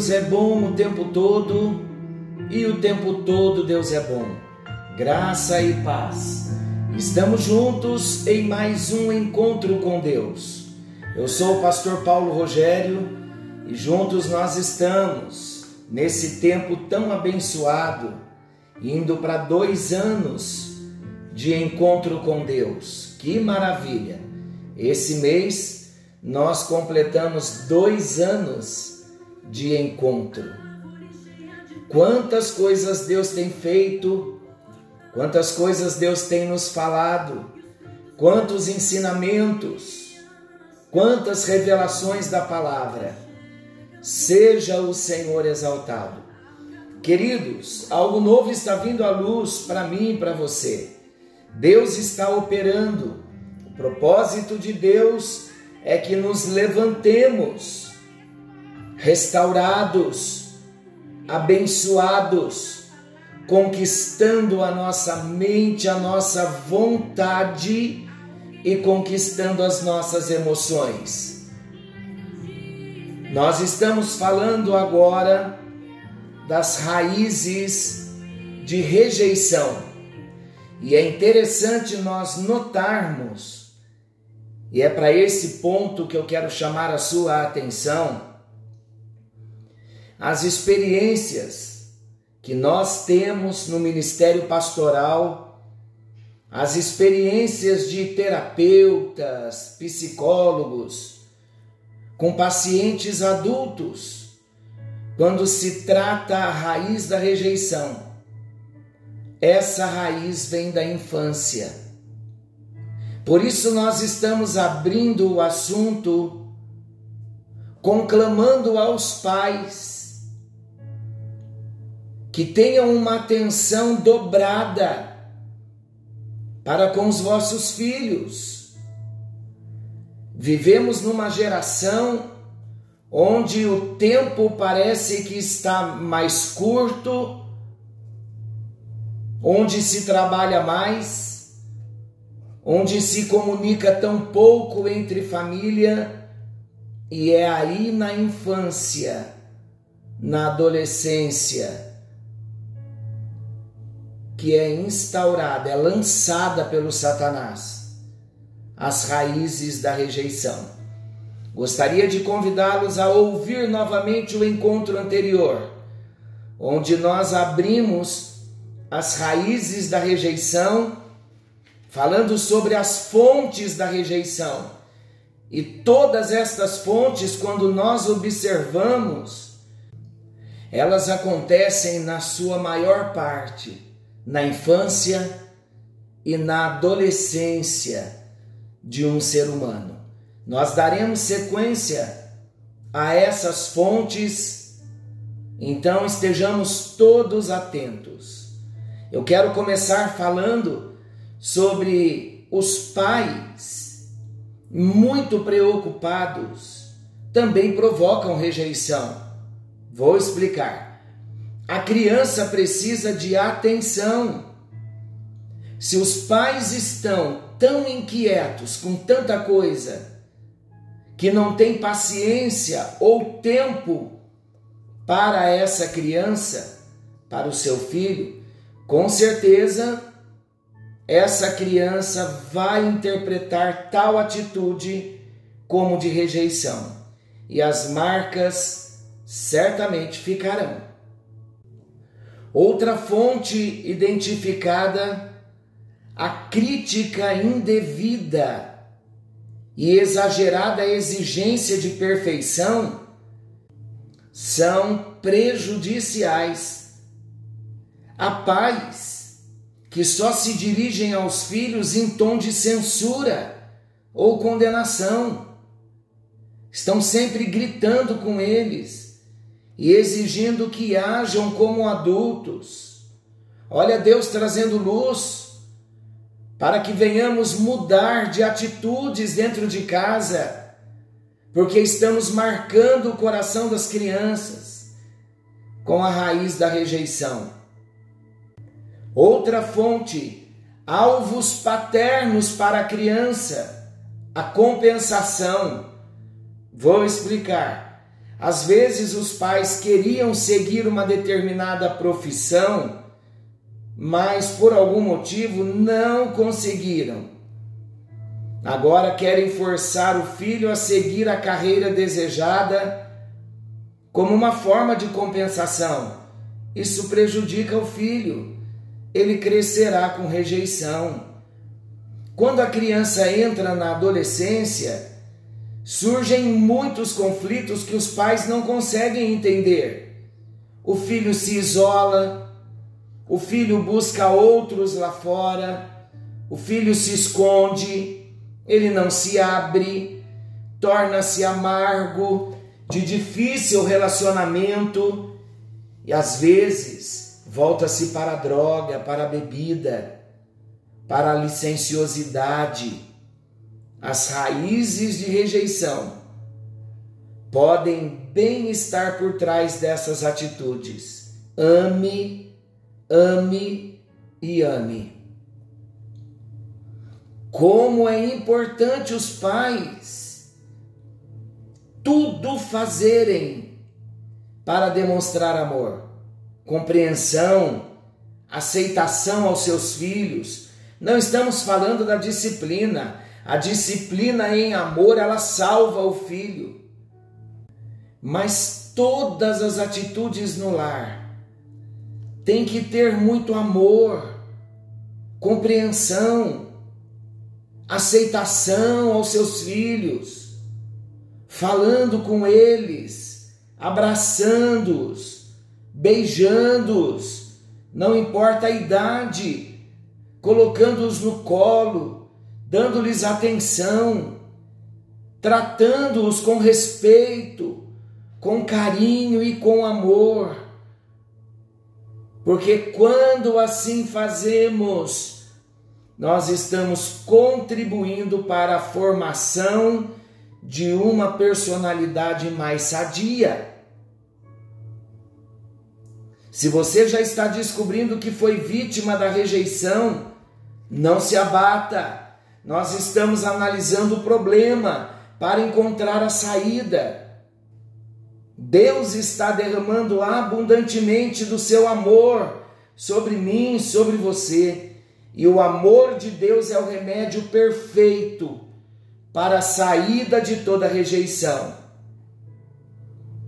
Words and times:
Deus 0.00 0.10
é 0.12 0.22
bom 0.22 0.64
o 0.64 0.72
tempo 0.72 1.04
todo 1.12 1.78
e 2.48 2.64
o 2.64 2.80
tempo 2.80 3.22
todo 3.22 3.66
Deus 3.66 3.92
é 3.92 4.00
bom. 4.00 4.24
Graça 4.96 5.60
e 5.60 5.74
paz. 5.82 6.52
Estamos 6.96 7.42
juntos 7.42 8.26
em 8.26 8.48
mais 8.48 8.94
um 8.94 9.12
encontro 9.12 9.78
com 9.80 10.00
Deus. 10.00 10.68
Eu 11.14 11.28
sou 11.28 11.58
o 11.58 11.60
pastor 11.60 12.02
Paulo 12.02 12.32
Rogério 12.32 13.10
e 13.66 13.74
juntos 13.74 14.30
nós 14.30 14.56
estamos 14.56 15.66
nesse 15.90 16.40
tempo 16.40 16.76
tão 16.88 17.12
abençoado, 17.12 18.14
indo 18.82 19.18
para 19.18 19.36
dois 19.36 19.92
anos 19.92 20.78
de 21.34 21.54
encontro 21.54 22.20
com 22.20 22.46
Deus. 22.46 23.16
Que 23.18 23.38
maravilha! 23.38 24.18
Esse 24.78 25.16
mês 25.16 25.92
nós 26.22 26.62
completamos 26.62 27.66
dois 27.68 28.18
anos 28.18 28.89
de 29.50 29.76
encontro. 29.76 30.44
Quantas 31.88 32.52
coisas 32.52 33.06
Deus 33.06 33.30
tem 33.30 33.50
feito, 33.50 34.40
quantas 35.12 35.52
coisas 35.52 35.96
Deus 35.96 36.22
tem 36.22 36.48
nos 36.48 36.68
falado, 36.68 37.50
quantos 38.16 38.68
ensinamentos, 38.68 40.14
quantas 40.90 41.44
revelações 41.44 42.28
da 42.28 42.42
palavra. 42.42 43.16
Seja 44.00 44.80
o 44.80 44.94
Senhor 44.94 45.44
exaltado. 45.44 46.22
Queridos, 47.02 47.90
algo 47.90 48.20
novo 48.20 48.50
está 48.50 48.76
vindo 48.76 49.02
à 49.02 49.10
luz 49.10 49.64
para 49.66 49.84
mim 49.84 50.12
e 50.12 50.16
para 50.16 50.32
você. 50.32 50.90
Deus 51.54 51.98
está 51.98 52.28
operando. 52.30 53.24
O 53.66 53.74
propósito 53.74 54.56
de 54.58 54.72
Deus 54.72 55.48
é 55.84 55.98
que 55.98 56.14
nos 56.14 56.46
levantemos 56.46 57.89
restaurados, 59.00 60.56
abençoados, 61.26 62.84
conquistando 63.46 64.62
a 64.62 64.70
nossa 64.70 65.24
mente, 65.24 65.88
a 65.88 65.98
nossa 65.98 66.44
vontade 66.68 68.06
e 68.62 68.76
conquistando 68.76 69.62
as 69.62 69.82
nossas 69.82 70.30
emoções. 70.30 71.50
Nós 73.32 73.60
estamos 73.60 74.16
falando 74.16 74.76
agora 74.76 75.58
das 76.46 76.80
raízes 76.80 78.10
de 78.66 78.82
rejeição. 78.82 79.78
E 80.82 80.94
é 80.94 81.08
interessante 81.08 81.96
nós 81.96 82.36
notarmos, 82.38 83.72
e 84.72 84.82
é 84.82 84.88
para 84.88 85.12
esse 85.12 85.58
ponto 85.58 86.06
que 86.06 86.16
eu 86.16 86.24
quero 86.24 86.50
chamar 86.50 86.92
a 86.92 86.98
sua 86.98 87.42
atenção, 87.42 88.29
as 90.20 90.44
experiências 90.44 91.94
que 92.42 92.54
nós 92.54 93.06
temos 93.06 93.68
no 93.68 93.80
ministério 93.80 94.46
pastoral, 94.46 95.64
as 96.50 96.76
experiências 96.76 97.88
de 97.88 98.04
terapeutas, 98.08 99.76
psicólogos, 99.78 101.22
com 102.18 102.34
pacientes 102.34 103.22
adultos, 103.22 104.38
quando 105.16 105.46
se 105.46 105.82
trata 105.82 106.36
a 106.36 106.50
raiz 106.50 107.08
da 107.08 107.18
rejeição. 107.18 108.10
Essa 109.40 109.86
raiz 109.86 110.50
vem 110.50 110.70
da 110.70 110.84
infância. 110.84 111.72
Por 113.24 113.42
isso, 113.42 113.72
nós 113.72 114.02
estamos 114.02 114.58
abrindo 114.58 115.32
o 115.32 115.40
assunto, 115.40 116.46
conclamando 117.80 118.76
aos 118.76 119.14
pais 119.22 119.99
que 122.32 122.44
tenham 122.44 122.94
uma 122.94 123.16
atenção 123.16 123.96
dobrada 123.96 125.10
para 126.64 126.90
com 126.90 127.08
os 127.08 127.20
vossos 127.20 127.72
filhos. 127.72 128.74
Vivemos 130.34 131.02
numa 131.02 131.28
geração 131.28 132.30
onde 133.10 133.66
o 133.66 133.96
tempo 133.96 134.50
parece 134.50 135.24
que 135.24 135.36
está 135.36 135.82
mais 135.86 136.52
curto, 136.52 137.44
onde 139.42 139.82
se 139.82 140.06
trabalha 140.06 140.62
mais, 140.62 141.60
onde 142.64 143.00
se 143.00 143.26
comunica 143.26 143.92
tão 143.96 144.26
pouco 144.26 144.86
entre 144.86 145.22
família, 145.22 146.30
e 147.10 147.32
é 147.32 147.48
aí 147.48 147.90
na 147.90 148.14
infância, 148.14 149.26
na 150.20 150.52
adolescência, 150.52 151.89
que 154.40 154.56
é 154.56 154.74
instaurada, 154.74 155.68
é 155.68 155.76
lançada 155.76 156.64
pelo 156.64 156.90
Satanás, 156.90 157.90
as 158.74 159.04
raízes 159.04 159.82
da 159.82 159.92
rejeição. 159.92 160.70
Gostaria 161.54 162.08
de 162.08 162.20
convidá-los 162.20 162.98
a 162.98 163.10
ouvir 163.10 163.68
novamente 163.68 164.38
o 164.38 164.44
encontro 164.44 164.98
anterior, 164.98 165.70
onde 166.58 166.96
nós 166.96 167.34
abrimos 167.34 168.46
as 168.90 169.18
raízes 169.18 169.90
da 169.90 169.98
rejeição, 169.98 170.96
falando 171.90 172.38
sobre 172.38 172.74
as 172.74 173.08
fontes 173.08 173.76
da 173.76 173.84
rejeição. 173.84 174.70
E 175.50 175.62
todas 175.62 176.32
estas 176.32 176.78
fontes, 176.78 177.36
quando 177.36 177.70
nós 177.74 178.08
observamos, 178.08 179.58
elas 180.72 181.10
acontecem 181.10 182.00
na 182.00 182.20
sua 182.20 182.58
maior 182.58 183.12
parte 183.12 183.89
na 184.26 184.44
infância 184.44 185.40
e 186.24 186.36
na 186.36 186.74
adolescência 186.74 188.24
de 188.82 189.04
um 189.06 189.20
ser 189.20 189.48
humano. 189.48 189.98
Nós 190.46 190.74
daremos 190.74 191.20
sequência 191.20 192.30
a 192.92 193.14
essas 193.14 193.68
fontes, 193.68 194.80
então 195.58 196.04
estejamos 196.04 196.96
todos 196.96 197.50
atentos. 197.50 198.52
Eu 199.12 199.24
quero 199.24 199.52
começar 199.54 200.16
falando 200.16 200.96
sobre 201.38 202.46
os 202.50 202.78
pais 202.92 203.80
muito 204.70 205.40
preocupados 205.40 206.94
também 207.32 207.74
provocam 207.74 208.36
rejeição. 208.36 209.20
Vou 209.92 210.16
explicar. 210.16 210.89
A 211.70 211.78
criança 211.78 212.46
precisa 212.46 213.12
de 213.12 213.36
atenção. 213.36 214.46
Se 215.78 215.96
os 215.98 216.22
pais 216.22 216.72
estão 216.72 217.44
tão 217.60 217.88
inquietos 217.88 218.76
com 218.76 218.96
tanta 218.96 219.38
coisa 219.38 220.20
que 221.16 221.30
não 221.30 221.54
tem 221.54 221.78
paciência 221.78 222.84
ou 222.98 223.34
tempo 223.34 224.18
para 225.06 225.48
essa 225.48 225.86
criança, 225.86 226.80
para 227.28 227.46
o 227.46 227.52
seu 227.52 227.78
filho, 227.78 228.42
com 228.84 229.08
certeza 229.08 230.02
essa 231.06 231.52
criança 231.52 232.48
vai 232.52 232.84
interpretar 232.84 233.90
tal 233.92 234.18
atitude 234.18 235.20
como 235.68 235.98
de 235.98 236.08
rejeição 236.08 236.96
e 237.48 237.62
as 237.62 237.90
marcas 237.90 239.04
certamente 239.24 240.18
ficarão. 240.18 240.89
Outra 242.52 242.96
fonte 242.96 243.56
identificada, 243.88 245.32
a 246.16 246.28
crítica 246.28 247.32
indevida 247.34 248.70
e 249.76 249.92
exagerada 249.98 250.84
exigência 250.84 251.78
de 251.78 251.90
perfeição 251.90 253.06
são 254.32 255.16
prejudiciais. 255.22 257.00
Há 258.18 258.30
pais 258.30 259.44
que 259.88 260.04
só 260.04 260.32
se 260.32 260.54
dirigem 260.54 261.14
aos 261.14 261.44
filhos 261.44 261.96
em 261.96 262.10
tom 262.10 262.36
de 262.36 262.52
censura 262.52 263.56
ou 264.12 264.38
condenação. 264.38 265.56
Estão 266.70 267.00
sempre 267.00 267.46
gritando 267.46 268.16
com 268.16 268.40
eles 268.40 268.99
e 269.80 269.94
exigindo 269.94 270.68
que 270.68 270.94
hajam 270.94 271.52
como 271.52 271.88
adultos. 271.88 273.06
Olha 273.70 273.98
Deus 273.98 274.28
trazendo 274.28 274.76
luz 274.76 275.62
para 276.58 276.80
que 276.80 276.92
venhamos 276.92 277.54
mudar 277.54 278.30
de 278.30 278.42
atitudes 278.42 279.36
dentro 279.36 279.66
de 279.66 279.84
casa, 279.84 280.76
porque 281.54 281.80
estamos 281.80 282.30
marcando 282.30 283.08
o 283.08 283.16
coração 283.16 283.70
das 283.70 283.86
crianças 283.86 284.90
com 285.82 286.04
a 286.04 286.10
raiz 286.10 286.58
da 286.58 286.68
rejeição. 286.68 287.50
Outra 289.14 289.62
fonte, 289.62 290.54
alvos 290.86 291.54
paternos 291.54 292.50
para 292.50 292.80
a 292.80 292.84
criança, 292.84 293.90
a 294.34 294.42
compensação. 294.42 295.88
Vou 296.70 297.02
explicar 297.02 297.89
Às 298.40 298.64
vezes 298.64 299.14
os 299.14 299.34
pais 299.34 299.80
queriam 299.80 300.32
seguir 300.32 300.86
uma 300.86 301.04
determinada 301.06 301.90
profissão, 301.90 303.00
mas 303.94 304.52
por 304.52 304.72
algum 304.72 305.02
motivo 305.02 305.62
não 305.62 306.28
conseguiram. 306.28 307.28
Agora 308.64 309.14
querem 309.14 309.50
forçar 309.50 310.18
o 310.18 310.24
filho 310.24 310.70
a 310.70 310.76
seguir 310.76 311.28
a 311.28 311.36
carreira 311.36 311.90
desejada 311.90 313.10
como 314.10 314.34
uma 314.34 314.52
forma 314.52 314.96
de 314.96 315.06
compensação. 315.08 316.16
Isso 316.74 317.10
prejudica 317.10 317.76
o 317.76 317.84
filho. 317.84 318.56
Ele 319.12 319.36
crescerá 319.36 320.08
com 320.10 320.26
rejeição. 320.26 321.24
Quando 322.34 322.60
a 322.60 322.66
criança 322.66 323.30
entra 323.30 323.74
na 323.74 323.96
adolescência, 323.96 325.09
surgem 325.84 326.44
muitos 326.44 327.12
conflitos 327.12 327.84
que 327.84 327.96
os 327.96 328.08
pais 328.08 328.48
não 328.48 328.62
conseguem 328.62 329.32
entender. 329.32 330.30
O 330.82 330.94
filho 330.94 331.34
se 331.34 331.56
isola, 331.56 332.52
o 333.28 333.38
filho 333.38 333.82
busca 333.82 334.28
outros 334.28 334.94
lá 334.94 335.12
fora, 335.12 335.88
o 336.48 336.56
filho 336.56 336.94
se 336.94 337.14
esconde, 337.14 338.34
ele 338.66 338.90
não 338.90 339.10
se 339.10 339.38
abre, 339.38 340.24
torna-se 340.80 341.44
amargo, 341.44 342.56
de 342.90 343.00
difícil 343.02 343.84
relacionamento 343.84 345.36
e 346.04 346.12
às 346.12 346.40
vezes 346.40 347.42
volta-se 347.46 348.06
para 348.06 348.32
a 348.32 348.36
droga, 348.36 348.98
para 348.98 349.24
a 349.24 349.28
bebida, 349.28 350.20
para 351.06 351.32
a 351.32 351.34
licenciosidade. 351.34 353.09
As 354.00 354.30
raízes 354.30 355.18
de 355.18 355.26
rejeição 355.26 356.20
podem 357.50 358.30
bem 358.32 358.70
estar 358.70 359.18
por 359.18 359.36
trás 359.36 359.80
dessas 359.80 360.24
atitudes. 360.24 361.34
Ame, 361.56 362.56
ame 363.10 364.00
e 364.40 364.62
ame. 364.62 365.20
Como 367.50 368.08
é 368.08 368.24
importante 368.34 369.12
os 369.12 369.30
pais 369.38 370.20
tudo 372.02 372.58
fazerem 372.58 373.78
para 374.64 374.88
demonstrar 374.88 375.56
amor, 375.56 376.08
compreensão, 376.64 377.90
aceitação 378.48 379.46
aos 379.46 379.60
seus 379.60 379.96
filhos. 379.96 380.68
Não 381.00 381.18
estamos 381.18 381.62
falando 381.62 382.04
da 382.04 382.16
disciplina. 382.16 383.20
A 383.44 383.56
disciplina 383.56 384.56
em 384.56 384.74
amor, 384.74 385.18
ela 385.18 385.38
salva 385.38 386.00
o 386.02 386.12
filho. 386.12 386.80
Mas 388.20 388.92
todas 388.94 389.62
as 389.62 389.78
atitudes 389.78 390.56
no 390.56 390.70
lar 390.70 391.20
tem 392.44 392.64
que 392.64 392.84
ter 392.84 393.16
muito 393.16 393.54
amor, 393.54 394.40
compreensão, 395.38 396.68
aceitação 397.88 399.12
aos 399.12 399.28
seus 399.28 399.62
filhos 399.62 400.40
falando 401.50 402.20
com 402.20 402.46
eles, 402.46 403.52
abraçando-os, 403.76 405.56
beijando-os, 405.92 407.56
não 407.92 408.16
importa 408.16 408.68
a 408.68 408.70
idade, 408.70 409.80
colocando-os 410.40 411.20
no 411.20 411.40
colo, 411.40 412.19
dando-lhes 412.70 413.24
atenção, 413.24 414.36
tratando-os 415.42 416.40
com 416.40 416.58
respeito, 416.58 417.82
com 418.38 418.64
carinho 418.64 419.42
e 419.42 419.56
com 419.56 419.84
amor. 419.84 420.56
Porque 422.44 422.78
quando 422.78 423.58
assim 423.58 424.06
fazemos, 424.06 425.46
nós 426.16 426.48
estamos 426.48 427.22
contribuindo 427.26 428.44
para 428.44 428.76
a 428.76 428.80
formação 428.80 430.10
de 430.62 430.92
uma 430.92 431.32
personalidade 431.32 432.50
mais 432.50 432.82
sadia. 432.82 433.74
Se 436.52 436.68
você 436.68 437.08
já 437.08 437.20
está 437.20 437.48
descobrindo 437.48 438.18
que 438.18 438.30
foi 438.30 438.56
vítima 438.58 439.16
da 439.16 439.28
rejeição, 439.28 440.32
não 440.90 441.20
se 441.20 441.36
abata. 441.36 442.29
Nós 442.64 442.98
estamos 442.98 443.44
analisando 443.44 444.16
o 444.16 444.22
problema 444.22 445.10
para 445.38 445.60
encontrar 445.62 446.22
a 446.22 446.28
saída. 446.28 447.26
Deus 448.56 449.14
está 449.14 449.52
derramando 449.52 450.20
abundantemente 450.20 451.46
do 451.46 451.58
seu 451.58 451.88
amor 451.88 452.62
sobre 452.94 453.34
mim, 453.34 453.78
sobre 453.78 454.16
você. 454.16 454.96
E 455.34 455.46
o 455.46 455.60
amor 455.60 456.18
de 456.18 456.30
Deus 456.30 456.70
é 456.70 456.78
o 456.78 456.88
remédio 456.88 457.44
perfeito 457.44 458.60
para 459.32 459.58
a 459.58 459.62
saída 459.62 460.40
de 460.40 460.56
toda 460.56 460.86
rejeição. 460.86 461.74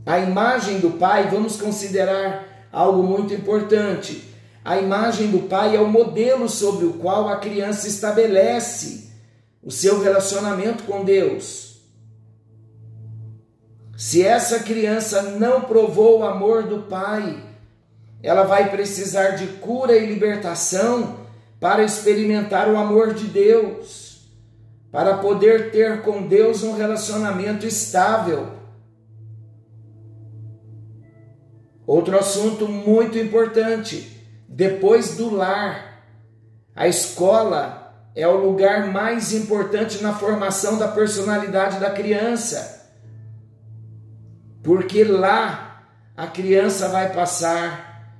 A 0.06 0.18
imagem 0.18 0.80
do 0.80 0.92
Pai, 0.92 1.28
vamos 1.28 1.60
considerar 1.60 2.68
algo 2.72 3.02
muito 3.02 3.34
importante. 3.34 4.31
A 4.64 4.78
imagem 4.78 5.30
do 5.30 5.40
Pai 5.40 5.76
é 5.76 5.80
o 5.80 5.88
modelo 5.88 6.48
sobre 6.48 6.86
o 6.86 6.94
qual 6.94 7.28
a 7.28 7.36
criança 7.36 7.88
estabelece 7.88 9.10
o 9.62 9.70
seu 9.70 10.00
relacionamento 10.00 10.84
com 10.84 11.04
Deus. 11.04 11.82
Se 13.96 14.24
essa 14.24 14.60
criança 14.60 15.22
não 15.22 15.62
provou 15.62 16.20
o 16.20 16.24
amor 16.24 16.64
do 16.64 16.82
Pai, 16.82 17.42
ela 18.22 18.44
vai 18.44 18.70
precisar 18.70 19.30
de 19.30 19.46
cura 19.58 19.96
e 19.96 20.06
libertação 20.06 21.20
para 21.60 21.82
experimentar 21.82 22.68
o 22.68 22.76
amor 22.76 23.14
de 23.14 23.26
Deus 23.26 24.12
para 24.92 25.16
poder 25.16 25.70
ter 25.70 26.02
com 26.02 26.26
Deus 26.26 26.62
um 26.62 26.76
relacionamento 26.76 27.66
estável. 27.66 28.48
Outro 31.86 32.16
assunto 32.18 32.68
muito 32.68 33.18
importante: 33.18 34.21
depois 34.54 35.16
do 35.16 35.34
lar, 35.34 36.04
a 36.76 36.86
escola 36.86 38.10
é 38.14 38.28
o 38.28 38.36
lugar 38.36 38.92
mais 38.92 39.32
importante 39.32 40.02
na 40.02 40.12
formação 40.12 40.76
da 40.76 40.88
personalidade 40.88 41.80
da 41.80 41.90
criança, 41.90 42.92
porque 44.62 45.04
lá 45.04 45.86
a 46.14 46.26
criança 46.26 46.88
vai 46.88 47.14
passar 47.14 48.12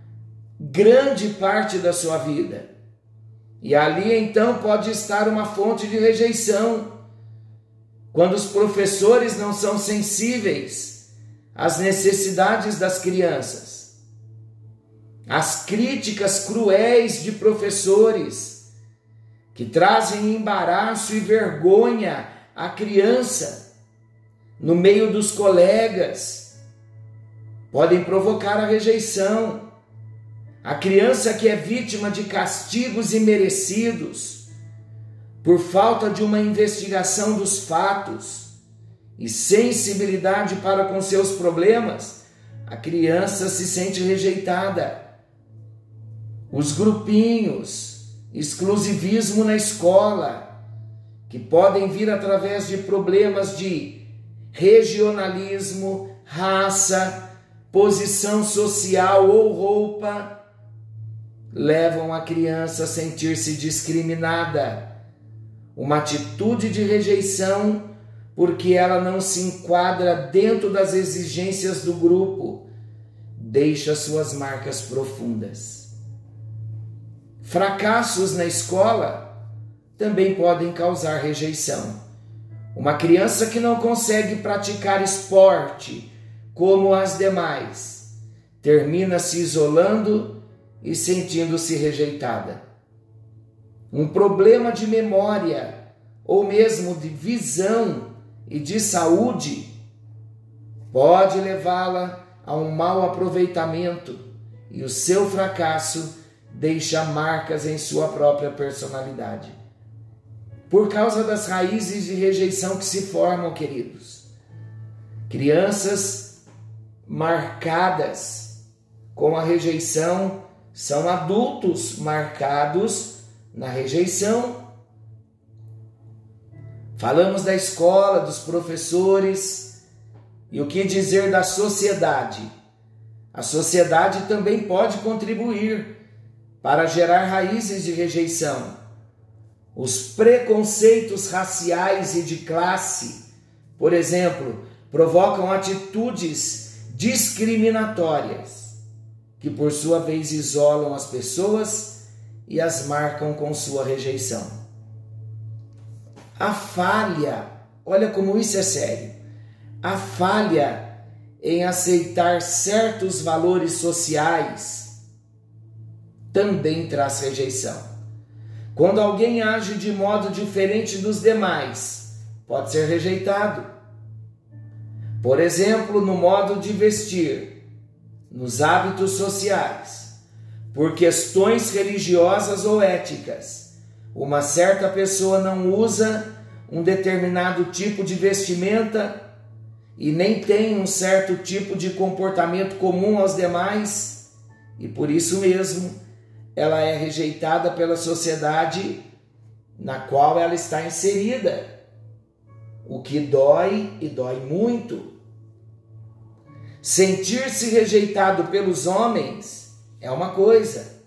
grande 0.59 1.29
parte 1.35 1.77
da 1.77 1.93
sua 1.93 2.17
vida. 2.17 2.71
E 3.61 3.75
ali 3.75 4.15
então 4.15 4.57
pode 4.59 4.91
estar 4.91 5.29
uma 5.29 5.45
fonte 5.45 5.87
de 5.87 5.99
rejeição. 5.99 6.93
Quando 8.11 8.33
os 8.33 8.47
professores 8.47 9.37
não 9.37 9.53
são 9.53 9.79
sensíveis 9.79 11.13
às 11.55 11.79
necessidades 11.79 12.79
das 12.79 13.01
crianças. 13.01 13.82
As 15.29 15.65
críticas 15.65 16.47
cruéis 16.47 17.23
de 17.23 17.33
professores 17.33 18.73
que 19.55 19.65
trazem 19.65 20.35
embaraço 20.35 21.15
e 21.15 21.21
vergonha 21.21 22.29
à 22.55 22.69
criança 22.69 23.75
no 24.59 24.75
meio 24.75 25.13
dos 25.13 25.33
colegas 25.33 26.57
podem 27.71 28.05
provocar 28.05 28.59
a 28.59 28.67
rejeição. 28.67 29.73
A 30.63 30.75
criança 30.75 31.35
que 31.35 31.49
é 31.49 31.57
vítima 31.57 32.11
de 32.11 32.25
castigos 32.25 33.13
imerecidos 33.13 34.49
por 35.43 35.59
falta 35.59 36.09
de 36.09 36.23
uma 36.23 36.39
investigação 36.39 37.37
dos 37.37 37.65
fatos 37.67 38.53
e 39.19 39.29
sensibilidade 39.29 40.57
para 40.57 40.85
com 40.85 41.01
seus 41.01 41.33
problemas, 41.33 42.27
a 42.67 42.77
criança 42.77 43.49
se 43.49 43.67
sente 43.67 44.01
rejeitada. 44.03 45.12
Os 46.53 46.73
grupinhos, 46.73 48.09
exclusivismo 48.31 49.43
na 49.43 49.57
escola, 49.57 50.63
que 51.31 51.39
podem 51.39 51.89
vir 51.89 52.11
através 52.11 52.69
de 52.69 52.77
problemas 52.77 53.57
de 53.57 54.03
regionalismo, 54.51 56.11
raça, 56.27 57.31
posição 57.73 58.45
social 58.45 59.31
ou 59.31 59.51
roupa, 59.55 60.45
levam 61.51 62.13
a 62.13 62.21
criança 62.21 62.85
a 62.85 62.87
sentir-se 62.87 63.55
discriminada, 63.55 64.93
uma 65.75 65.97
atitude 65.97 66.69
de 66.69 66.83
rejeição 66.83 67.91
porque 68.37 68.75
ela 68.75 69.01
não 69.01 69.23
se 69.23 69.41
enquadra 69.41 70.15
dentro 70.31 70.71
das 70.71 70.93
exigências 70.93 71.83
do 71.83 71.95
grupo, 71.95 72.67
deixa 73.39 73.95
suas 73.95 74.35
marcas 74.35 74.83
profundas. 74.83 75.82
Fracassos 77.53 78.35
na 78.35 78.47
escola 78.47 79.47
também 79.99 80.35
podem 80.35 80.73
causar 80.73 81.21
rejeição. 81.21 82.01
Uma 82.75 82.95
criança 82.95 83.49
que 83.49 83.61
não 83.61 83.77
consegue 83.77 84.37
praticar 84.37 85.03
esporte 85.03 86.11
como 86.55 86.95
as 86.95 87.19
demais, 87.19 88.15
termina 88.63 89.19
se 89.19 89.39
isolando 89.39 90.43
e 90.83 90.95
sentindo-se 90.95 91.77
rejeitada. 91.77 92.63
Um 93.93 94.09
problema 94.09 94.73
de 94.73 94.87
memória 94.87 95.75
ou 96.25 96.45
mesmo 96.45 96.95
de 96.95 97.11
visão 97.11 98.15
e 98.49 98.59
de 98.59 98.81
saúde 98.81 99.69
pode 100.91 101.39
levá-la 101.39 102.27
a 102.47 102.57
um 102.57 102.71
mau 102.71 103.03
aproveitamento 103.03 104.19
e 104.71 104.83
o 104.83 104.89
seu 104.89 105.29
fracasso 105.29 106.22
deixa 106.63 107.05
marcas 107.07 107.67
em 107.67 107.77
sua 107.77 108.07
própria 108.07 108.49
personalidade. 108.49 109.53
Por 110.71 110.89
causa 110.89 111.25
das 111.25 111.49
raízes 111.49 112.05
de 112.05 112.15
rejeição 112.15 112.77
que 112.77 112.85
se 112.85 113.03
formam, 113.03 113.53
queridos. 113.53 114.29
Crianças 115.29 116.45
marcadas 117.05 118.63
com 119.13 119.37
a 119.37 119.43
rejeição 119.43 120.45
são 120.73 121.09
adultos 121.09 121.99
marcados 121.99 123.25
na 123.53 123.67
rejeição. 123.67 124.69
Falamos 126.97 127.43
da 127.43 127.57
escola, 127.57 128.21
dos 128.21 128.39
professores 128.39 129.85
e 130.53 130.61
o 130.61 130.69
que 130.69 130.85
dizer 130.85 131.29
da 131.29 131.43
sociedade. 131.43 132.49
A 133.35 133.43
sociedade 133.43 134.29
também 134.29 134.61
pode 134.61 134.99
contribuir 134.99 136.02
para 136.63 136.87
gerar 136.87 137.27
raízes 137.27 137.83
de 137.83 137.93
rejeição. 137.93 138.77
Os 139.75 140.09
preconceitos 140.09 141.31
raciais 141.31 142.15
e 142.15 142.23
de 142.23 142.37
classe, 142.39 143.25
por 143.77 143.93
exemplo, 143.93 144.65
provocam 144.91 145.51
atitudes 145.51 146.75
discriminatórias, 146.95 148.77
que 149.41 149.51
por 149.51 149.73
sua 149.73 149.99
vez 149.99 150.31
isolam 150.31 150.95
as 150.95 151.07
pessoas 151.07 152.03
e 152.47 152.61
as 152.61 152.87
marcam 152.87 153.35
com 153.35 153.53
sua 153.53 153.85
rejeição. 153.85 154.47
A 156.39 156.53
falha, 156.53 157.47
olha 157.85 158.11
como 158.11 158.39
isso 158.39 158.57
é 158.59 158.63
sério, 158.63 159.15
a 159.83 159.97
falha 159.97 160.99
em 161.43 161.65
aceitar 161.65 162.41
certos 162.41 163.23
valores 163.23 163.73
sociais 163.73 164.82
também 166.33 166.87
traz 166.87 167.21
rejeição. 167.21 167.93
Quando 168.75 169.01
alguém 169.01 169.43
age 169.43 169.75
de 169.75 169.93
modo 169.93 170.31
diferente 170.31 170.99
dos 170.99 171.21
demais, 171.21 172.21
pode 172.47 172.73
ser 172.73 172.87
rejeitado. 172.87 173.67
Por 175.23 175.39
exemplo, 175.39 176.01
no 176.01 176.15
modo 176.15 176.59
de 176.59 176.73
vestir, 176.73 177.65
nos 178.31 178.63
hábitos 178.63 179.13
sociais, 179.13 180.23
por 180.73 180.95
questões 180.95 181.73
religiosas 181.75 182.65
ou 182.65 182.83
éticas. 182.83 183.75
Uma 184.15 184.41
certa 184.41 184.89
pessoa 184.89 185.41
não 185.41 185.73
usa 185.73 186.33
um 186.71 186.83
determinado 186.83 187.67
tipo 187.67 188.03
de 188.03 188.15
vestimenta 188.15 189.21
e 189.99 190.11
nem 190.11 190.41
tem 190.41 190.81
um 190.81 190.87
certo 190.87 191.37
tipo 191.43 191.77
de 191.77 191.91
comportamento 191.91 192.77
comum 192.77 193.19
aos 193.19 193.37
demais, 193.37 194.33
e 194.79 194.89
por 194.89 195.11
isso 195.11 195.41
mesmo 195.41 196.01
ela 196.55 196.81
é 196.81 196.97
rejeitada 196.97 197.71
pela 197.71 197.97
sociedade 197.97 199.03
na 199.79 200.01
qual 200.01 200.39
ela 200.39 200.55
está 200.55 200.85
inserida. 200.85 201.81
O 202.87 203.01
que 203.03 203.21
dói 203.21 203.97
e 204.01 204.09
dói 204.09 204.37
muito. 204.41 205.13
Sentir-se 206.81 207.71
rejeitado 207.71 208.45
pelos 208.45 208.87
homens 208.87 209.79
é 210.01 210.11
uma 210.11 210.31
coisa. 210.35 211.01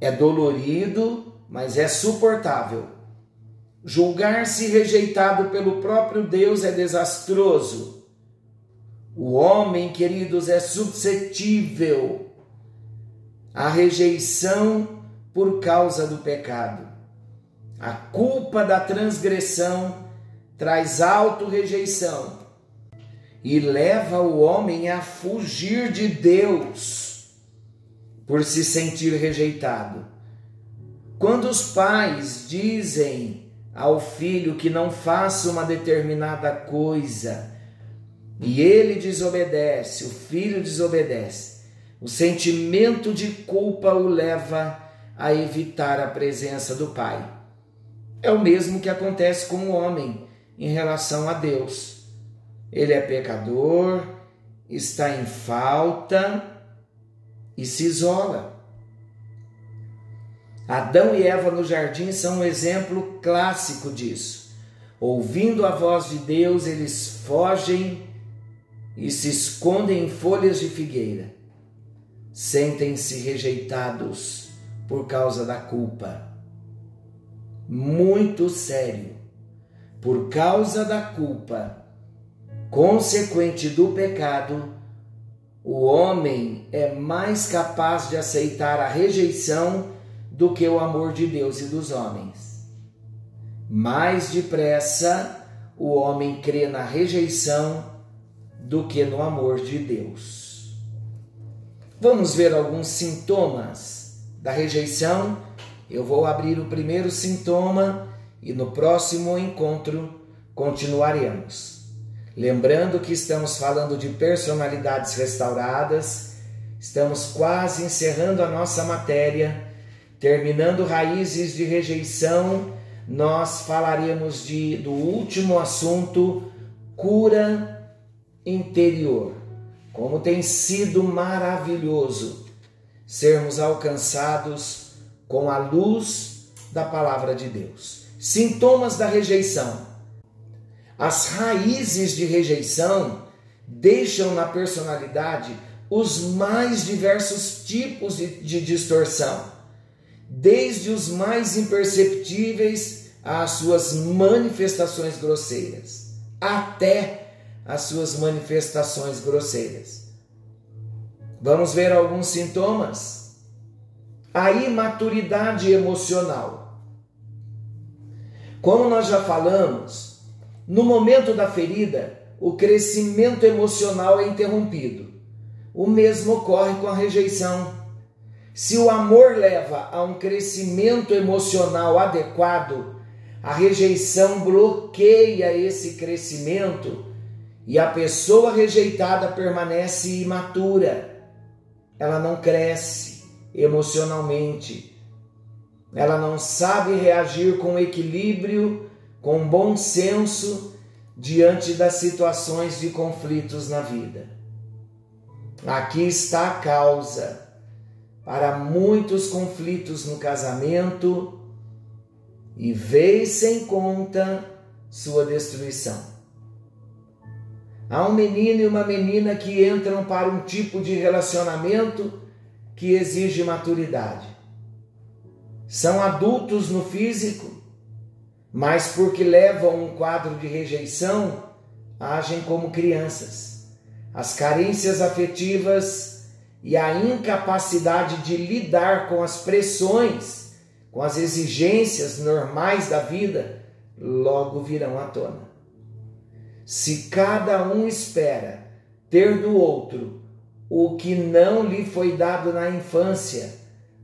É 0.00 0.10
dolorido, 0.10 1.34
mas 1.48 1.76
é 1.76 1.88
suportável. 1.88 2.86
Julgar-se 3.84 4.66
rejeitado 4.68 5.50
pelo 5.50 5.80
próprio 5.80 6.26
Deus 6.26 6.64
é 6.64 6.72
desastroso. 6.72 8.06
O 9.14 9.32
homem, 9.32 9.92
queridos, 9.92 10.48
é 10.48 10.60
suscetível 10.60 12.25
à 13.56 13.70
rejeição 13.70 15.02
por 15.32 15.60
causa 15.60 16.06
do 16.06 16.18
pecado. 16.18 16.86
A 17.80 17.92
culpa 17.92 18.62
da 18.62 18.78
transgressão 18.78 20.04
traz 20.58 21.00
auto-rejeição 21.00 22.38
e 23.42 23.58
leva 23.58 24.20
o 24.20 24.40
homem 24.40 24.90
a 24.90 25.00
fugir 25.00 25.90
de 25.90 26.06
Deus 26.06 27.30
por 28.26 28.44
se 28.44 28.62
sentir 28.62 29.14
rejeitado. 29.14 30.04
Quando 31.18 31.48
os 31.48 31.72
pais 31.72 32.44
dizem 32.46 33.50
ao 33.74 33.98
filho 33.98 34.56
que 34.56 34.68
não 34.68 34.90
faça 34.90 35.50
uma 35.50 35.64
determinada 35.64 36.50
coisa 36.50 37.52
e 38.38 38.60
ele 38.60 39.00
desobedece, 39.00 40.04
o 40.04 40.10
filho 40.10 40.62
desobedece, 40.62 41.55
o 42.00 42.08
sentimento 42.08 43.12
de 43.12 43.30
culpa 43.44 43.94
o 43.94 44.08
leva 44.08 44.78
a 45.16 45.32
evitar 45.32 45.98
a 45.98 46.08
presença 46.08 46.74
do 46.74 46.88
pai. 46.88 47.26
É 48.22 48.30
o 48.30 48.40
mesmo 48.40 48.80
que 48.80 48.88
acontece 48.88 49.46
com 49.46 49.56
o 49.56 49.72
homem 49.72 50.26
em 50.58 50.68
relação 50.68 51.28
a 51.28 51.32
Deus. 51.32 52.06
Ele 52.70 52.92
é 52.92 53.00
pecador, 53.00 54.04
está 54.68 55.10
em 55.16 55.24
falta 55.24 56.42
e 57.56 57.64
se 57.64 57.84
isola. 57.84 58.56
Adão 60.68 61.14
e 61.14 61.22
Eva 61.22 61.50
no 61.50 61.64
jardim 61.64 62.10
são 62.10 62.38
um 62.38 62.44
exemplo 62.44 63.20
clássico 63.22 63.90
disso. 63.90 64.50
Ouvindo 64.98 65.64
a 65.64 65.70
voz 65.70 66.08
de 66.08 66.18
Deus, 66.18 66.66
eles 66.66 67.22
fogem 67.24 68.02
e 68.96 69.10
se 69.10 69.28
escondem 69.28 70.06
em 70.06 70.10
folhas 70.10 70.58
de 70.58 70.68
figueira. 70.68 71.35
Sentem-se 72.36 73.20
rejeitados 73.20 74.50
por 74.86 75.06
causa 75.06 75.46
da 75.46 75.58
culpa. 75.58 76.20
Muito 77.66 78.50
sério. 78.50 79.16
Por 80.02 80.28
causa 80.28 80.84
da 80.84 81.00
culpa, 81.00 81.82
consequente 82.70 83.70
do 83.70 83.88
pecado, 83.92 84.74
o 85.64 85.80
homem 85.80 86.68
é 86.72 86.94
mais 86.94 87.46
capaz 87.46 88.10
de 88.10 88.18
aceitar 88.18 88.80
a 88.80 88.86
rejeição 88.86 89.92
do 90.30 90.52
que 90.52 90.68
o 90.68 90.78
amor 90.78 91.14
de 91.14 91.26
Deus 91.26 91.62
e 91.62 91.68
dos 91.68 91.90
homens. 91.90 92.68
Mais 93.66 94.28
depressa 94.28 95.42
o 95.74 95.94
homem 95.94 96.42
crê 96.42 96.68
na 96.68 96.84
rejeição 96.84 97.82
do 98.60 98.86
que 98.86 99.06
no 99.06 99.22
amor 99.22 99.58
de 99.58 99.78
Deus. 99.78 100.45
Vamos 102.00 102.34
ver 102.34 102.54
alguns 102.54 102.88
sintomas 102.88 104.20
da 104.42 104.50
rejeição. 104.52 105.38
Eu 105.90 106.04
vou 106.04 106.26
abrir 106.26 106.58
o 106.58 106.66
primeiro 106.66 107.10
sintoma 107.10 108.08
e 108.42 108.52
no 108.52 108.72
próximo 108.72 109.38
encontro 109.38 110.20
continuaremos. 110.54 111.86
Lembrando 112.36 113.00
que 113.00 113.12
estamos 113.12 113.58
falando 113.58 113.96
de 113.96 114.08
personalidades 114.10 115.14
restauradas, 115.14 116.36
estamos 116.78 117.32
quase 117.32 117.82
encerrando 117.84 118.42
a 118.42 118.48
nossa 118.48 118.84
matéria 118.84 119.66
Terminando 120.18 120.86
raízes 120.86 121.54
de 121.54 121.64
rejeição, 121.64 122.72
nós 123.06 123.62
falaremos 123.62 124.46
de, 124.46 124.78
do 124.78 124.90
último 124.90 125.58
assunto, 125.58 126.50
cura 126.96 127.94
interior. 128.44 129.34
Como 129.96 130.20
tem 130.20 130.42
sido 130.42 131.02
maravilhoso 131.02 132.44
sermos 133.06 133.58
alcançados 133.58 134.92
com 135.26 135.50
a 135.50 135.56
luz 135.56 136.48
da 136.70 136.84
palavra 136.84 137.34
de 137.34 137.48
Deus. 137.48 138.02
Sintomas 138.18 138.98
da 138.98 139.06
rejeição. 139.06 139.86
As 140.98 141.28
raízes 141.28 142.14
de 142.14 142.26
rejeição 142.26 143.22
deixam 143.66 144.34
na 144.34 144.44
personalidade 144.44 145.56
os 145.88 146.20
mais 146.20 146.84
diversos 146.84 147.64
tipos 147.64 148.18
de, 148.18 148.26
de 148.42 148.60
distorção 148.60 149.56
desde 150.28 150.90
os 150.90 151.08
mais 151.08 151.56
imperceptíveis 151.56 153.06
às 153.22 153.52
suas 153.52 153.94
manifestações 153.94 155.16
grosseiras, 155.18 156.10
até 156.40 157.25
as 157.66 157.82
suas 157.82 158.18
manifestações 158.18 159.20
grosseiras. 159.20 160.06
Vamos 161.40 161.74
ver 161.74 161.92
alguns 161.92 162.28
sintomas? 162.28 163.36
A 164.32 164.52
imaturidade 164.52 165.72
emocional. 165.72 166.80
Como 168.60 168.88
nós 168.88 169.08
já 169.08 169.22
falamos, 169.22 170.20
no 170.66 170.82
momento 170.82 171.34
da 171.34 171.50
ferida, 171.50 172.20
o 172.40 172.54
crescimento 172.54 173.44
emocional 173.44 174.20
é 174.20 174.28
interrompido. 174.28 175.14
O 175.74 175.86
mesmo 175.86 176.34
ocorre 176.34 176.74
com 176.80 176.86
a 176.86 176.94
rejeição. 176.94 177.74
Se 178.54 178.78
o 178.78 178.88
amor 178.88 179.36
leva 179.36 179.88
a 179.92 180.02
um 180.02 180.14
crescimento 180.14 181.12
emocional 181.12 181.98
adequado, 181.98 182.96
a 183.42 183.54
rejeição 183.54 184.40
bloqueia 184.40 185.56
esse 185.56 185.94
crescimento 185.94 187.15
e 187.66 187.78
a 187.78 187.90
pessoa 187.90 188.52
rejeitada 188.52 189.28
permanece 189.28 190.22
imatura. 190.22 191.26
Ela 191.98 192.20
não 192.20 192.36
cresce 192.36 193.24
emocionalmente. 193.52 194.96
Ela 195.94 196.18
não 196.18 196.38
sabe 196.38 196.94
reagir 196.94 197.58
com 197.58 197.78
equilíbrio, 197.78 198.88
com 199.20 199.48
bom 199.48 199.76
senso 199.76 200.78
diante 201.16 201.72
das 201.72 201.94
situações 201.94 202.78
de 202.78 202.90
conflitos 202.90 203.68
na 203.68 203.80
vida. 203.80 204.28
Aqui 205.66 206.02
está 206.02 206.48
a 206.48 206.60
causa 206.60 207.48
para 208.24 208.58
muitos 208.58 209.28
conflitos 209.28 210.04
no 210.04 210.18
casamento 210.18 211.40
e 212.56 212.72
vez 212.72 213.30
sem 213.30 213.66
conta 213.66 214.44
sua 214.90 215.24
destruição. 215.24 216.15
Há 217.88 218.08
um 218.08 218.12
menino 218.12 218.62
e 218.62 218.66
uma 218.66 218.84
menina 218.84 219.36
que 219.36 219.64
entram 219.66 220.04
para 220.04 220.28
um 220.28 220.40
tipo 220.40 220.80
de 220.80 220.94
relacionamento 220.94 222.20
que 222.74 222.92
exige 222.92 223.44
maturidade. 223.44 224.26
São 225.68 226.02
adultos 226.02 226.68
no 226.70 226.84
físico, 226.84 227.62
mas 228.52 228.88
porque 228.88 229.22
levam 229.22 229.84
um 229.84 229.96
quadro 229.96 230.34
de 230.36 230.46
rejeição, 230.46 231.44
agem 231.98 232.40
como 232.42 232.70
crianças. 232.70 233.68
As 234.12 234.34
carências 234.34 235.00
afetivas 235.00 236.30
e 236.62 236.76
a 236.76 237.00
incapacidade 237.00 238.18
de 238.22 238.36
lidar 238.36 239.08
com 239.08 239.22
as 239.22 239.42
pressões, 239.42 240.54
com 240.90 241.02
as 241.02 241.16
exigências 241.16 242.18
normais 242.18 242.88
da 242.88 243.00
vida, 243.00 243.62
logo 243.96 244.62
virão 244.62 244.98
à 244.98 245.04
tona. 245.04 245.45
Se 246.66 247.04
cada 247.10 247.62
um 247.72 247.86
espera 247.86 248.66
ter 249.08 249.40
do 249.40 249.54
outro 249.54 250.20
o 250.68 250.96
que 250.96 251.14
não 251.14 251.64
lhe 251.64 251.84
foi 251.84 252.16
dado 252.16 252.52
na 252.52 252.68
infância, 252.68 253.54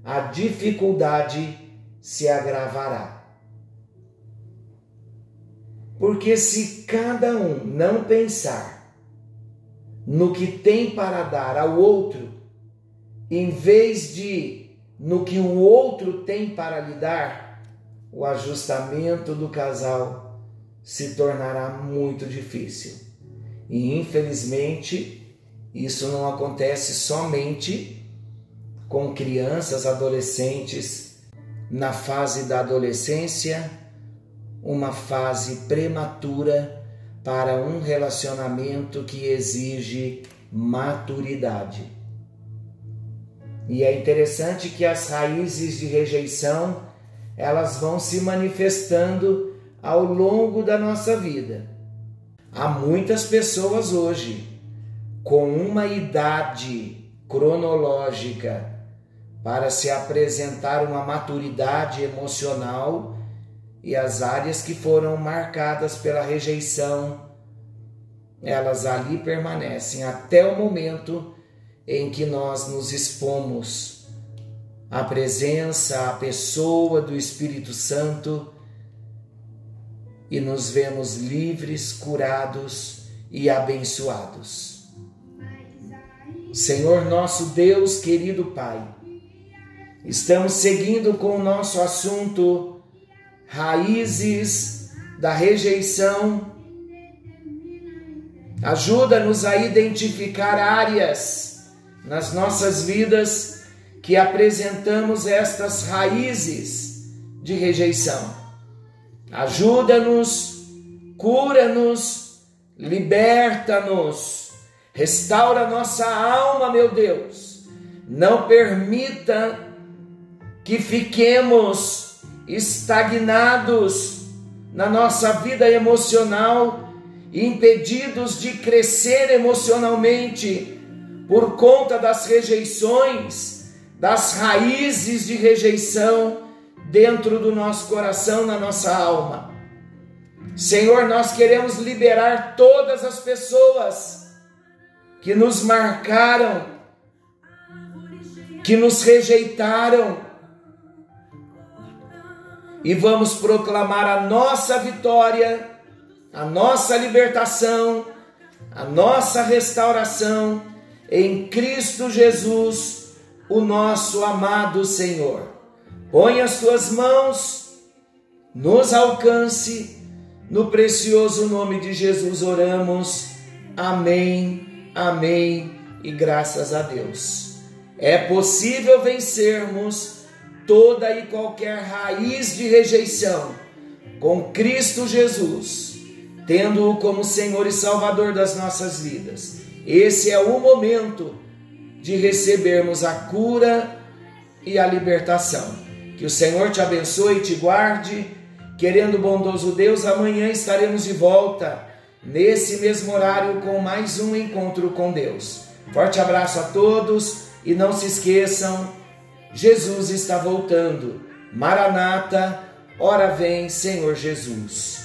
a 0.05 0.21
dificuldade 0.21 1.59
se 2.01 2.29
agravará. 2.29 3.27
Porque 5.99 6.37
se 6.37 6.85
cada 6.85 7.37
um 7.37 7.65
não 7.65 8.05
pensar 8.05 8.95
no 10.07 10.33
que 10.33 10.47
tem 10.47 10.93
para 10.93 11.25
dar 11.25 11.59
ao 11.59 11.77
outro, 11.77 12.29
em 13.29 13.51
vez 13.51 14.15
de 14.15 14.71
no 15.01 15.25
que 15.25 15.41
o 15.41 15.59
outro 15.59 16.23
tem 16.23 16.51
para 16.51 16.79
lhe 16.79 16.95
dar, 16.95 17.61
o 18.13 18.25
ajustamento 18.25 19.35
do 19.35 19.49
casal 19.49 20.32
se 20.83 21.15
tornará 21.15 21.71
muito 21.71 22.27
difícil. 22.27 22.97
E 23.69 23.99
infelizmente, 23.99 25.37
isso 25.75 26.09
não 26.09 26.29
acontece 26.29 26.93
somente 26.93 28.07
com 28.89 29.15
crianças, 29.15 29.87
adolescentes 29.87 31.17
na 31.71 31.93
fase 31.93 32.45
da 32.45 32.61
adolescência 32.61 33.71
uma 34.63 34.93
fase 34.93 35.67
prematura 35.67 36.85
para 37.25 37.57
um 37.57 37.81
relacionamento 37.81 39.03
que 39.05 39.25
exige 39.27 40.23
maturidade. 40.53 41.91
E 43.69 43.83
é 43.83 43.99
interessante 43.99 44.69
que 44.69 44.85
as 44.85 45.09
raízes 45.09 45.79
de 45.79 45.87
rejeição, 45.87 46.83
elas 47.37 47.79
vão 47.79 47.99
se 47.99 48.21
manifestando 48.21 49.52
ao 49.83 50.05
longo 50.05 50.63
da 50.63 50.79
nossa 50.79 51.17
vida. 51.17 51.69
Há 52.53 52.69
muitas 52.69 53.25
pessoas 53.25 53.93
hoje 53.93 54.61
com 55.25 55.53
uma 55.53 55.87
idade 55.87 57.13
cronológica 57.29 58.71
para 59.43 59.71
se 59.71 59.91
apresentar 59.91 60.85
uma 60.87 61.05
maturidade 61.05 62.03
emocional 62.03 63.17
e 63.83 63.97
as 63.97 64.23
áreas 64.23 64.63
que 64.63 64.75
foram 64.75 65.17
marcadas 65.17 65.97
pela 65.97 66.23
rejeição, 66.23 67.33
elas 68.41 68.87
ali 68.87 69.19
permanecem 69.19 70.05
até 70.05 70.47
o 70.47 70.57
momento 70.57 71.35
em 71.87 72.11
que 72.11 72.25
nós 72.25 72.69
nos 72.69 72.93
expomos 72.93 74.07
à 74.89 75.03
presença, 75.03 76.11
à 76.11 76.13
pessoa 76.13 77.01
do 77.01 77.17
Espírito 77.17 77.73
Santo 77.73 78.53
e 80.33 80.41
nos 80.41 80.71
vemos 80.71 81.19
livres, 81.19 81.93
curados 81.93 83.03
e 83.31 83.51
abençoados. 83.51 84.85
Senhor 86.55 87.05
nosso 87.05 87.51
Deus, 87.51 87.99
querido 87.99 88.47
Pai, 88.47 88.83
estamos 90.07 90.55
seguindo 90.55 91.19
com 91.19 91.37
o 91.37 91.43
nosso 91.43 91.83
assunto 91.83 92.81
raízes 93.47 94.93
da 95.21 95.35
rejeição. 95.35 96.51
Ajuda-nos 98.63 99.45
a 99.45 99.59
identificar 99.59 100.55
áreas 100.55 101.67
nas 102.07 102.33
nossas 102.33 102.85
vidas 102.85 103.65
que 104.01 104.17
apresentamos 104.17 105.27
estas 105.27 105.83
raízes 105.83 107.11
de 107.43 107.53
rejeição. 107.53 108.42
Ajuda-nos, 109.33 110.67
cura-nos, 111.17 112.43
liberta-nos, 112.77 114.51
restaura 114.93 115.67
nossa 115.67 116.07
alma, 116.07 116.71
meu 116.71 116.91
Deus. 116.91 117.65
Não 118.07 118.47
permita 118.47 119.59
que 120.63 120.79
fiquemos 120.79 122.21
estagnados 122.47 124.27
na 124.75 124.91
nossa 124.91 125.33
vida 125.41 125.67
emocional, 125.71 126.93
impedidos 127.33 128.39
de 128.39 128.53
crescer 128.59 129.31
emocionalmente 129.31 130.79
por 131.27 131.57
conta 131.57 131.99
das 131.99 132.27
rejeições, 132.27 133.73
das 133.99 134.35
raízes 134.35 135.27
de 135.27 135.37
rejeição 135.37 136.42
dentro 136.93 137.39
do 137.39 137.55
nosso 137.55 137.89
coração, 137.89 138.47
na 138.47 138.59
nossa 138.59 138.95
alma. 138.95 139.51
Senhor, 140.55 141.09
nós 141.09 141.33
queremos 141.33 141.79
liberar 141.79 142.55
todas 142.55 143.03
as 143.03 143.19
pessoas 143.21 144.31
que 145.23 145.35
nos 145.35 145.63
marcaram, 145.63 146.67
que 148.63 148.77
nos 148.77 149.03
rejeitaram, 149.03 150.19
e 152.85 152.93
vamos 152.95 153.37
proclamar 153.37 154.07
a 154.07 154.21
nossa 154.29 154.79
vitória, 154.81 155.71
a 156.31 156.45
nossa 156.45 156.99
libertação, 156.99 158.05
a 158.71 158.85
nossa 158.85 159.45
restauração 159.45 160.61
em 161.11 161.49
Cristo 161.49 162.11
Jesus, 162.11 163.15
o 163.49 163.63
nosso 163.63 164.23
amado 164.25 164.85
Senhor. 164.85 165.52
Põe 166.13 166.43
as 166.43 166.61
tuas 166.61 166.91
mãos, 166.91 167.73
nos 168.55 168.93
alcance, 168.93 169.97
no 170.51 170.71
precioso 170.71 171.49
nome 171.49 171.81
de 171.81 171.95
Jesus 171.95 172.43
oramos. 172.43 173.29
Amém, 173.75 174.91
amém 174.95 175.73
e 176.05 176.13
graças 176.13 176.75
a 176.75 176.83
Deus. 176.83 177.55
É 177.97 178.19
possível 178.19 179.01
vencermos 179.01 180.27
toda 180.67 181.19
e 181.19 181.29
qualquer 181.29 181.79
raiz 181.79 182.59
de 182.59 182.69
rejeição 182.69 183.55
com 184.21 184.53
Cristo 184.53 185.09
Jesus, 185.09 185.97
tendo-o 186.47 186.99
como 186.99 187.25
Senhor 187.25 187.67
e 187.67 187.73
Salvador 187.73 188.35
das 188.35 188.55
nossas 188.55 189.01
vidas. 189.01 189.63
Esse 189.87 190.31
é 190.31 190.39
o 190.39 190.61
momento 190.61 191.35
de 192.03 192.17
recebermos 192.17 193.03
a 193.03 193.15
cura 193.15 193.99
e 194.63 194.79
a 194.79 194.87
libertação. 194.87 195.91
Que 196.23 196.27
o 196.27 196.31
Senhor 196.31 196.71
te 196.71 196.81
abençoe 196.81 197.39
e 197.39 197.41
te 197.41 197.57
guarde. 197.57 198.29
Querendo 198.79 199.19
bondoso 199.19 199.73
Deus, 199.73 200.07
amanhã 200.07 200.49
estaremos 200.51 201.03
de 201.03 201.13
volta 201.13 201.85
nesse 202.23 202.77
mesmo 202.77 203.13
horário 203.13 203.61
com 203.61 203.81
mais 203.81 204.21
um 204.21 204.37
encontro 204.37 204.91
com 204.91 205.11
Deus. 205.11 205.65
Forte 205.93 206.21
abraço 206.21 206.61
a 206.61 206.63
todos 206.63 207.47
e 207.65 207.75
não 207.75 207.93
se 207.93 208.07
esqueçam 208.07 208.89
Jesus 209.53 210.11
está 210.11 210.39
voltando. 210.39 211.23
Maranata, 211.53 212.61
ora 213.01 213.35
vem, 213.35 213.69
Senhor 213.69 214.15
Jesus. 214.15 215.02